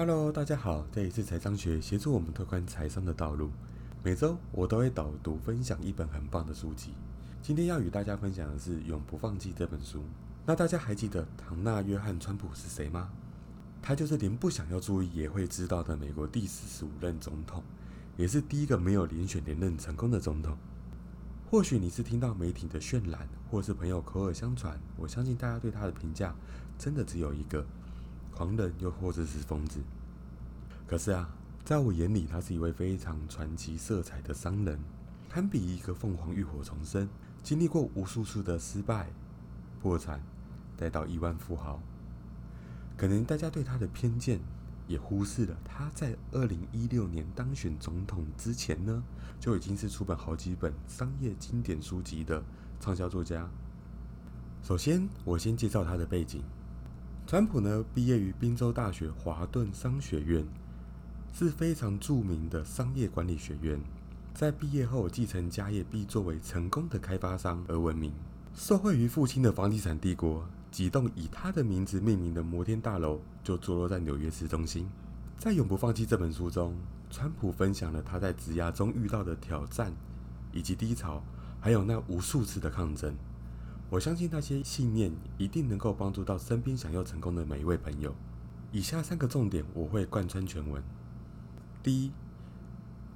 [0.00, 3.50] Hello，大家好，这里是财商学，协助我们拓宽财商的道路。
[4.02, 6.94] 每周我都会导读分享一本很棒的书籍。
[7.42, 10.02] 今天要与大家分享的是《永不放弃》这本书。
[10.46, 13.10] 那大家还记得唐纳·约翰·川普是谁吗？
[13.82, 17.62] 他就是连不想要注意也会知道的美国第四十五任总统，
[18.16, 20.56] 也是第一个没有连选连任成功的总统。
[21.50, 26.34] 或许你是听到媒体的渲染，或是朋友口耳相传，我相信大家对他的评价
[26.78, 27.62] 真的只有一个。
[28.34, 29.80] 狂人又或者是疯子，
[30.86, 31.28] 可是啊，
[31.64, 34.78] 在我眼里，他是一位非常传奇色彩的商人，
[35.28, 37.08] 堪比一个凤凰浴火重生，
[37.42, 39.10] 经历过无数次的失败、
[39.80, 40.22] 破产，
[40.76, 41.80] 再到亿万富豪。
[42.96, 44.40] 可能大家对他的偏见，
[44.86, 49.02] 也忽视了他在二零一六年当选总统之前呢，
[49.38, 52.42] 就已经是出版好几本商业经典书籍的
[52.80, 53.48] 畅销作家。
[54.62, 56.42] 首先，我先介绍他的背景。
[57.30, 60.44] 川普呢，毕业于宾州大学华顿商学院，
[61.32, 63.80] 是非常著名的商业管理学院。
[64.34, 68.12] 在毕业后继承家业，并作为成功的开发商而闻名。
[68.52, 74.90] 受惠于父亲的房地产帝国，几栋以他的名字命名的摩天大楼就坐落在纽约市中心。
[75.38, 76.74] 在《永不放弃》这本书中，
[77.10, 79.92] 川普分享了他在职涯中遇到的挑战
[80.52, 81.22] 以及低潮，
[81.60, 83.14] 还有那无数次的抗争。
[83.90, 88.14] 我相信那些信念一定能够帮助到身边想要成功的每一位朋友。
[88.70, 90.80] 以下三个重点我会贯穿全文。
[91.82, 92.12] 第一，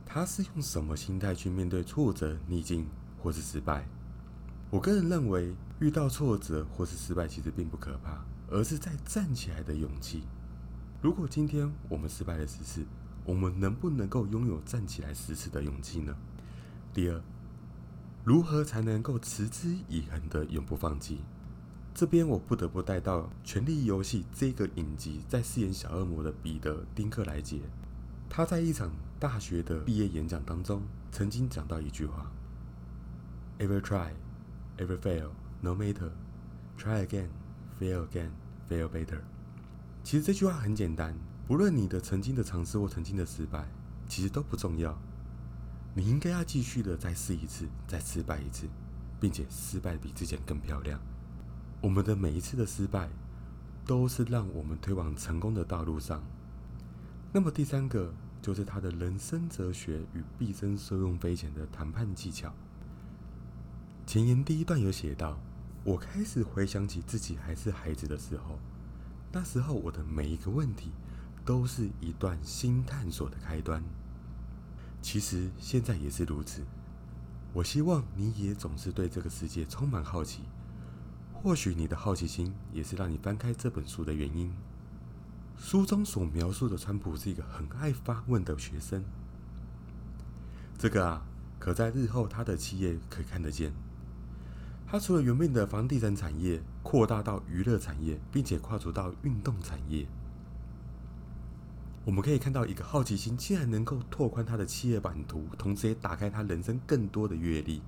[0.04, 2.88] 他是用什么心态去面对挫折、逆境
[3.22, 3.86] 或是失败？
[4.68, 10.24] 我个人认为，遇到挫折或是失败其实并不可怕，而是在站起来的勇气。
[11.00, 12.84] 如果今天我们失败了十次，
[13.24, 16.16] 我们能不能够拥有站起来十次的勇气呢？
[16.92, 17.22] 第二。
[18.24, 21.20] 如何才能够持之以恒的永不放弃？
[21.94, 27.60] 这边我不得不带到《权力游戏》这个影集，在饰演小恶魔的彼得·丁克莱杰，
[28.30, 30.80] 他在一场大学的毕业演讲当中，
[31.12, 32.32] 曾经讲到一句话
[33.58, 34.12] ：“Ever try,
[34.78, 35.28] ever fail,
[35.60, 36.10] no matter.
[36.78, 37.28] Try again,
[37.78, 38.30] fail again,
[38.70, 39.20] fail better。”
[40.02, 41.14] 其实这句话很简单，
[41.46, 43.68] 不论你的曾经的尝试或曾经的失败，
[44.08, 44.98] 其实都不重要。
[45.96, 48.66] 你应该要继续的再试一次，再失败一次，
[49.20, 51.00] 并且失败比之前更漂亮。
[51.80, 53.08] 我们的每一次的失败，
[53.86, 56.20] 都是让我们推往成功的道路上。
[57.32, 58.12] 那么第三个
[58.42, 62.52] 就是他的人生哲学与毕生受用匪浅的谈判技巧。
[64.04, 65.38] 前言第一段有写到：
[65.84, 68.58] 我开始回想起自己还是孩子的时候，
[69.32, 70.90] 那时候我的每一个问题，
[71.44, 73.80] 都是一段新探索的开端。
[75.04, 76.62] 其实现在也是如此。
[77.52, 80.40] 我希望你也总是对这个世界充满好奇。
[81.34, 84.50] 或许你的好奇心也是让你翻开这本书的原因。
[85.58, 89.04] 书中所描述的川普是一个很爱发问的学生。
[90.78, 91.26] 这个啊，
[91.58, 93.74] 可在日后他的企业可以看得见。
[94.86, 100.06] 他除了原本的房地产产业，扩大到娱乐产业，并且跨足到运动产业。
[102.04, 107.80] 我们可以看到，一个好奇心竟然能够拓宽他的企业版图，同时也打开他人生更多的阅历。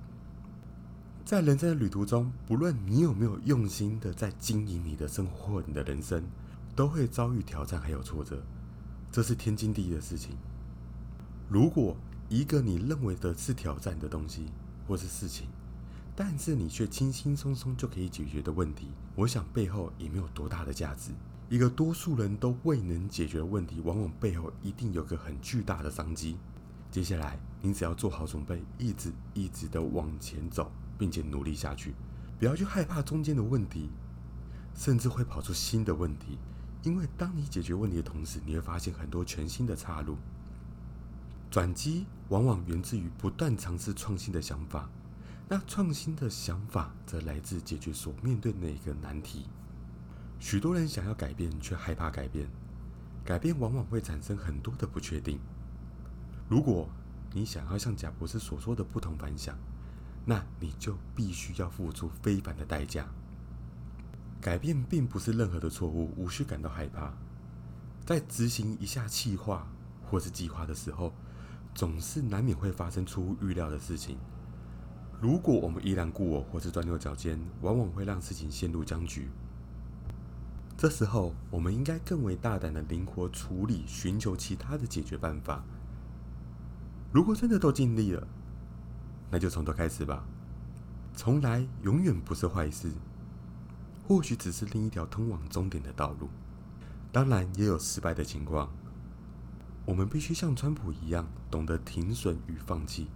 [1.23, 6.23] 在人生的旅途中，不论你有没有用心的在经营你的生活或你的人生，
[6.75, 8.41] 都会遭遇挑战还有挫折，
[9.11, 10.35] 这是天经地义的事情。
[11.47, 11.95] 如果
[12.27, 14.47] 一个你认为的是挑战的东西
[14.87, 15.47] 或是事情，
[16.15, 21.11] 但是你却轻轻松松就可以解决的问题，我想背后也没有多大的价值。
[21.49, 26.37] 一个多数人都未能解决的问题，往往背后一定有个很巨大的商机。
[26.91, 31.93] 接下来，你只要做好准备，一直一直的往前走，并且努力下去，
[32.37, 33.89] 不要去害怕中间的问题，
[34.75, 36.37] 甚至会跑出新的问题。
[36.83, 40.17] 因为当你解决问题的同时，你会发现很多全新的岔路。
[41.49, 44.89] 转机往往源自于不断尝试创新的想法，
[45.47, 49.45] 那创新的想法则来自解决所面对的一个难题。
[50.39, 52.47] 许多人想要改变，却害怕改变。
[53.25, 55.39] 改变往往会产生很多的不确定。
[56.47, 56.87] 如果
[57.33, 59.57] 你想要像贾博士所说的不同凡响，
[60.25, 63.05] 那你就必须要付出非凡的代价。
[64.39, 67.11] 改变并不是任何的错误，无需感到害怕。
[68.05, 69.67] 在执行一下计划
[70.05, 71.11] 或是计划的时候，
[71.73, 74.17] 总是难免会发生出乎预料的事情。
[75.19, 79.27] 如果我们依然故我或是钻牛角尖，往往会让事情陷入僵局。
[80.77, 85.63] 这时候，我们应该更为大胆的灵活处理，寻求其他的解决办法。
[87.11, 88.27] 如果真的都尽力了，
[89.31, 90.23] 那就从头开始吧。
[91.15, 92.91] 重来永远不是坏事，
[94.07, 96.29] 或许只是另一条通往终点的道路。
[97.11, 98.69] 当然，也有失败的情况，
[99.83, 103.07] 我们必须像川普一样，懂得停损与放弃。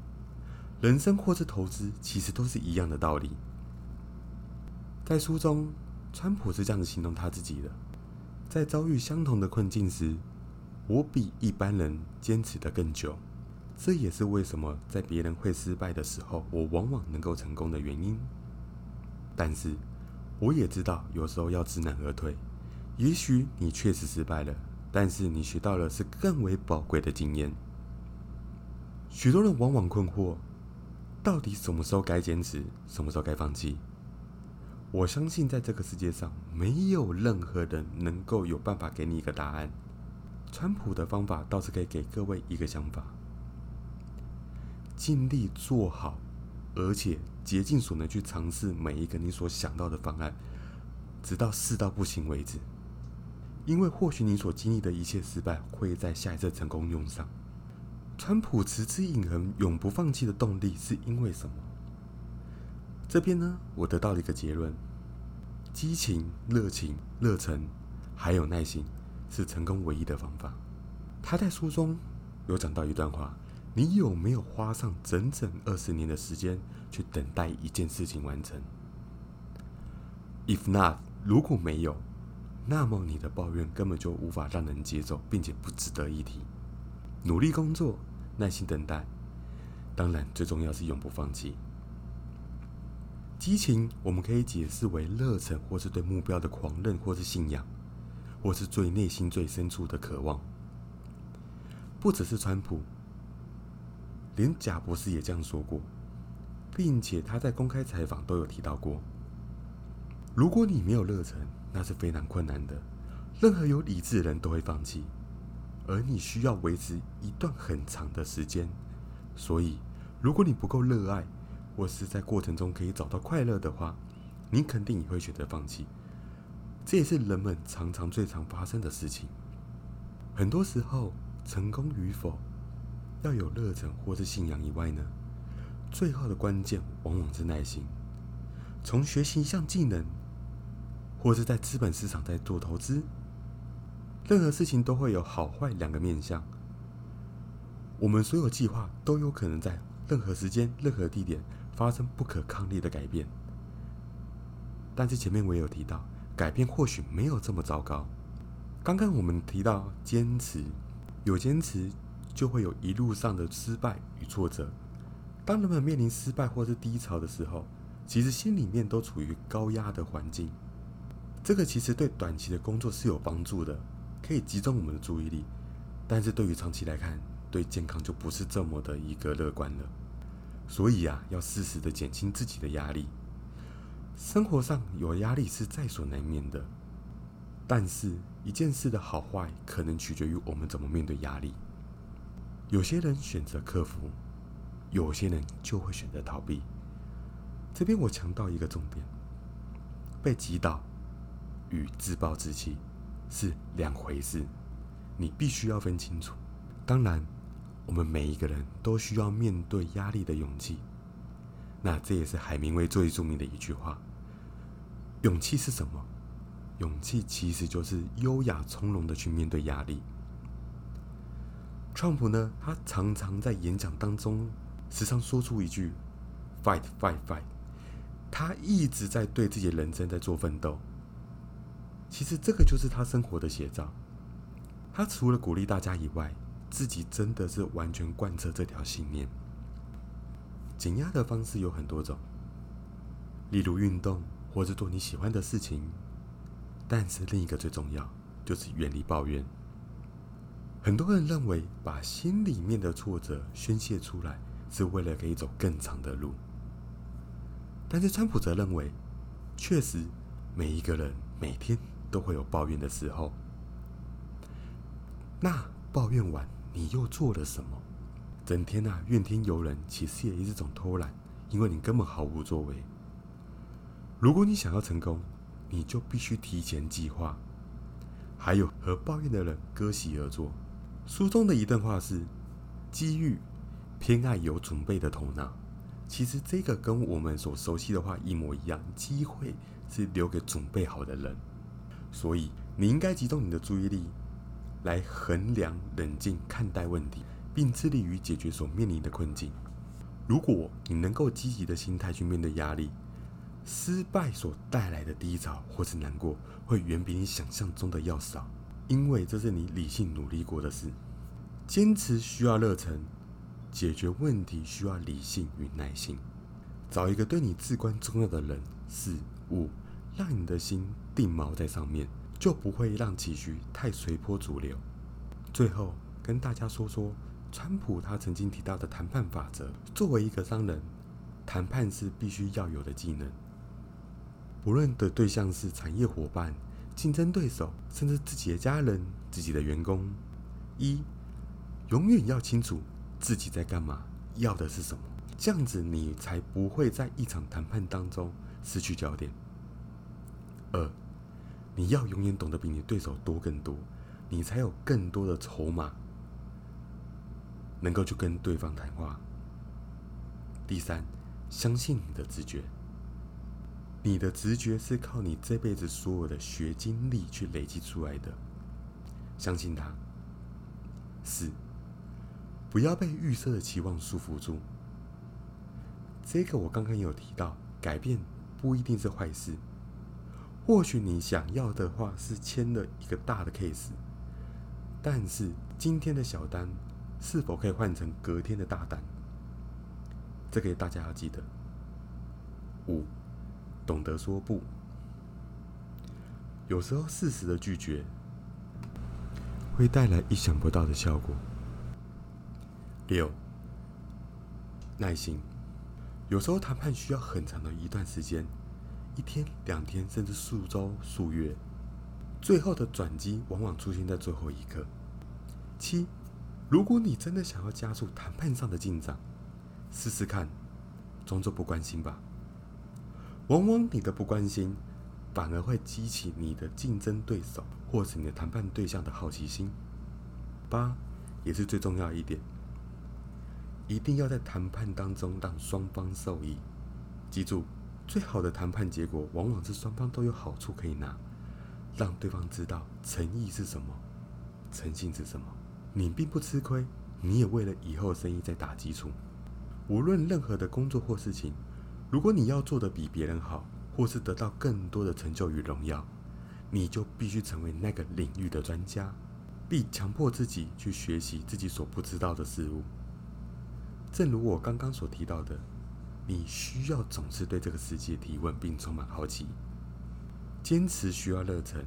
[0.81, 3.29] 人生或是投资，其实都是一样的道理。
[5.05, 5.67] 在书中，
[6.13, 7.69] 川普是这样子形容他自己的：
[8.49, 10.15] 在遭遇相同的困境时，
[10.87, 13.17] 我比一般人坚持的更久。
[13.77, 18.17] 这也是为什么在别人会失败的时候，我往往能够成功的原因。
[19.35, 19.73] 但是，
[20.39, 22.35] 我也知道有时候要知难而退。
[22.97, 24.53] 也许你确实失败了，
[24.91, 27.51] 但是你学到了是更为宝贵的经验。
[29.09, 30.35] 许多人往往困惑，
[31.23, 33.77] 到底什么时候该坚持，什么时候该放弃？
[34.91, 39.69] 我相信在这个世界上，没有任何人能够有办法给你一个答案。
[40.51, 43.01] 川普的方法倒是可以给各位一个想法。
[44.97, 46.17] 尽力做好，
[46.75, 50.33] 而且竭尽所能去尝试每一个你所想到的方案，
[51.23, 52.59] 直到试到不行为止。
[53.65, 57.25] 因为或许你所经历的一切失败，会在下一次成功用上。
[58.17, 61.55] 川普持之以恒、永不放弃的动力是因为什么？
[63.11, 64.73] 这边呢，我得到了一个结论：
[65.73, 67.59] 激情、热情、热忱，
[68.15, 68.85] 还有耐心，
[69.29, 70.53] 是成功唯一的方法。
[71.21, 71.97] 他在书中
[72.47, 73.33] 有讲到一段话。
[73.73, 76.57] 你有没有花上整整二十年的时间
[76.89, 78.61] 去等待一件事情完成
[80.47, 81.97] ？If not，如果没有，
[82.65, 86.39] 那么你的抱怨根本就无法让人接受，并且不值得一提。
[87.23, 87.97] 努力工作，
[88.37, 89.05] 耐心等待，
[89.97, 91.55] 当然最重要是永不放弃。
[93.41, 97.65] 激情，我们可以解释为热忱，或是对目标的狂热，或是信仰，
[98.39, 100.39] 或是最内心最深处的渴望。
[101.99, 102.81] 不只是川普。
[104.35, 105.81] 连贾博士也这样说过，
[106.77, 109.01] 并且他在公开采访都有提到过。
[110.35, 111.39] 如果你没有热忱，
[111.73, 112.79] 那是非常困难的。
[113.39, 115.03] 任何有理智的人都会放弃，
[115.87, 118.69] 而你需要维持一段很长的时间。
[119.35, 119.79] 所以，
[120.21, 121.25] 如果你不够热爱，
[121.75, 123.95] 或是在过程中可以找到快乐的话，
[124.49, 125.85] 你肯定也会选择放弃。
[126.85, 129.27] 这也是人们常常最常发生的事情。
[130.35, 131.13] 很多时候，
[131.45, 132.37] 成功与否。
[133.23, 135.03] 要有热忱或是信仰以外呢，
[135.91, 137.83] 最后的关键往往是耐心。
[138.83, 140.03] 从学习一项技能，
[141.19, 143.03] 或是在资本市场在做投资，
[144.27, 146.43] 任何事情都会有好坏两个面向。
[147.99, 151.39] 我们所有计划都有可能在任何时间、任何地点
[151.81, 153.25] 发生不可抗力的改变。
[154.95, 156.03] 但是前面我也有提到，
[156.35, 158.05] 改变或许没有这么糟糕。
[158.83, 160.63] 刚刚我们提到坚持，
[161.23, 161.89] 有坚持。
[162.33, 164.71] 就会有一路上的失败与挫折。
[165.43, 167.65] 当人们面临失败或是低潮的时候，
[168.07, 170.49] 其实心里面都处于高压的环境。
[171.43, 173.77] 这个其实对短期的工作是有帮助的，
[174.25, 175.43] 可以集中我们的注意力。
[176.07, 177.19] 但是对于长期来看，
[177.51, 179.83] 对健康就不是这么的一个乐观了。
[180.67, 183.07] 所以啊，要适时的减轻自己的压力。
[184.15, 186.63] 生活上有压力是在所难免的，
[187.67, 191.53] 但是一件事的好坏，可能取决于我们怎么面对压力。
[192.69, 194.09] 有些人选择克服，
[194.91, 196.61] 有些人就会选择逃避。
[197.73, 199.03] 这边我强调一个重点：
[200.21, 200.81] 被击倒
[201.69, 202.77] 与自暴自弃
[203.29, 204.45] 是两回事，
[205.17, 206.33] 你必须要分清楚。
[206.85, 207.25] 当然，
[207.91, 210.77] 我们每一个人都需要面对压力的勇气。
[211.81, 213.99] 那这也是海明威最著名的一句话：
[215.23, 216.01] 勇气是什么？
[216.77, 220.01] 勇气其实就是优雅从容的去面对压力。
[221.93, 224.49] 川普呢，他常常在演讲当中
[224.89, 225.91] 时常说出一句
[226.63, 227.43] “fight, fight, fight”，
[228.31, 230.79] 他一直在对自己的人生在做奋斗。
[232.09, 233.91] 其实这个就是他生活的写照。
[234.93, 236.33] 他除了鼓励大家以外，
[236.71, 239.27] 自己真的是完全贯彻这条信念。
[240.77, 242.17] 减压的方式有很多种，
[243.51, 244.23] 例如运动，
[244.53, 245.83] 或是做你喜欢的事情。
[246.87, 248.09] 但是另一个最重要，
[248.43, 249.45] 就是远离抱怨。
[250.81, 256.33] 很多人认为，把心里面的挫折宣泄出来，是为了可以走更长的路。
[257.87, 258.91] 但是川普则认为，
[259.55, 259.99] 确实
[260.55, 261.77] 每一个人每天
[262.09, 263.31] 都会有抱怨的时候。
[265.39, 265.63] 那
[265.93, 267.81] 抱怨完，你又做了什么？
[268.45, 271.13] 整天呐怨天尤人，其实也是一种偷懒，
[271.49, 272.75] 因为你根本毫无作为。
[274.19, 275.19] 如果你想要成功，
[275.69, 277.37] 你就必须提前计划，
[278.37, 280.51] 还有和抱怨的人割席而坐。
[281.05, 282.23] 书中的一段话是
[282.91, 283.37] ：“机遇
[283.99, 285.53] 偏爱有准备的头脑。”
[286.07, 288.79] 其实这个跟我们所熟悉的话一模一样。
[288.95, 289.55] 机会
[289.89, 291.35] 是留给准备好的人，
[292.11, 294.03] 所以你应该集中你的注意力，
[294.83, 297.21] 来衡量、冷静看待问题，
[297.53, 299.51] 并致力于解决所面临的困境。
[300.27, 302.89] 如果你能够积极的心态去面对压力，
[303.65, 306.35] 失败所带来的低潮或是难过，
[306.65, 308.47] 会远比你想象中的要少，
[308.87, 310.87] 因为这是你理性努力过的事。
[311.67, 312.99] 坚持需要热忱，
[313.71, 316.17] 解决问题需要理性与耐心。
[316.89, 318.59] 找一个对你至关重要的人
[318.89, 319.15] 事
[319.51, 319.69] 物，
[320.17, 320.85] 让你的心
[321.15, 322.07] 定锚在上面，
[322.41, 324.75] 就不会让棋局太随波逐流。
[325.53, 325.93] 最后
[326.23, 327.11] 跟大家说说，
[327.51, 329.69] 川普他曾经提到的谈判法则。
[329.93, 330.81] 作为一个商人，
[331.45, 333.29] 谈判是必须要有的技能。
[334.63, 336.51] 不论的对象是产业伙伴、
[336.95, 340.03] 竞争对手，甚至自己的家人、自己的员工，
[340.79, 341.03] 一
[341.89, 342.81] 永远要清楚
[343.19, 344.01] 自己在干嘛，
[344.37, 345.03] 要的是什么。
[345.37, 348.31] 这样子，你才不会在一场谈判当中
[348.63, 349.29] 失去焦点。
[350.71, 350.89] 二，
[351.75, 353.75] 你要永远懂得比你对手多更多，
[354.29, 355.91] 你才有更多的筹码，
[357.79, 359.19] 能够去跟对方谈话。
[360.67, 361.03] 第三，
[361.49, 362.63] 相信你的直觉，
[364.03, 368.31] 你的直觉是靠你这辈子所有的学经历去累积出来的，
[369.37, 369.93] 相信它。
[371.23, 371.51] 四，
[372.69, 374.59] 不要被预设的期望束缚住。
[376.25, 378.17] 这个我刚刚有提到，改变
[378.61, 379.55] 不一定是坏事。
[380.65, 383.89] 或许你想要的话是签了一个大的 case，
[385.01, 386.67] 但是今天的小单
[387.19, 389.01] 是否可以换成隔天的大单？
[390.51, 391.41] 这个大家要记得。
[392.87, 393.03] 五，
[393.85, 394.61] 懂得说不。
[396.67, 398.03] 有时候适时的拒绝
[399.75, 401.35] 会带来意想不到的效果。
[403.07, 403.29] 六，
[404.97, 405.39] 耐心。
[406.29, 408.45] 有时候谈判需要很长的一段时间，
[409.15, 411.55] 一天、两天，甚至数周、数月。
[412.41, 414.85] 最后的转机往往出现在最后一刻。
[415.77, 416.07] 七，
[416.69, 419.17] 如果你真的想要加速谈判上的进展，
[419.91, 420.47] 试试看，
[421.25, 422.17] 装作不关心吧。
[423.47, 424.75] 往往你的不关心，
[425.33, 429.69] 反而会激起你的竞争对手或是你的谈判对象的好奇心。
[430.69, 430.95] 八，
[431.43, 432.39] 也是最重要一点。
[433.87, 436.55] 一定要在谈判当中让双方受益。
[437.29, 437.65] 记住，
[438.11, 441.15] 最好的谈判结果往往是双方都有好处可以拿，
[441.95, 443.87] 让对方知道诚意是什么，
[444.69, 445.45] 诚信是什么。
[445.93, 446.85] 你并不吃亏，
[447.21, 449.09] 你也为了以后生意在打基础。
[449.87, 451.53] 无论任何的工作或事情，
[452.09, 453.63] 如果你要做的比别人好，
[453.95, 456.05] 或是得到更多的成就与荣耀，
[456.69, 459.09] 你就必须成为那个领域的专家，
[459.69, 462.83] 并强迫自己去学习自己所不知道的事物。
[464.11, 465.57] 正如我刚刚所提到的，
[466.31, 469.47] 你需要总是对这个世界提问，并充满好奇。
[470.63, 471.83] 坚持需要热忱，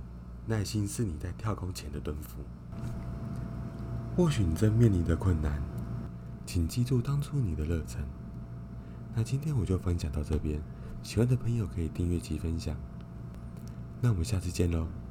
[0.46, 2.40] 耐心是你在跳空前的蹲伏。
[4.14, 5.62] 或许你正面临的困难，
[6.44, 8.04] 请记住当初你的热忱。
[9.14, 10.60] 那今天我就分享到这边，
[11.02, 12.76] 喜欢的朋友可以订阅及分享。
[14.02, 15.03] 那我们下次见喽。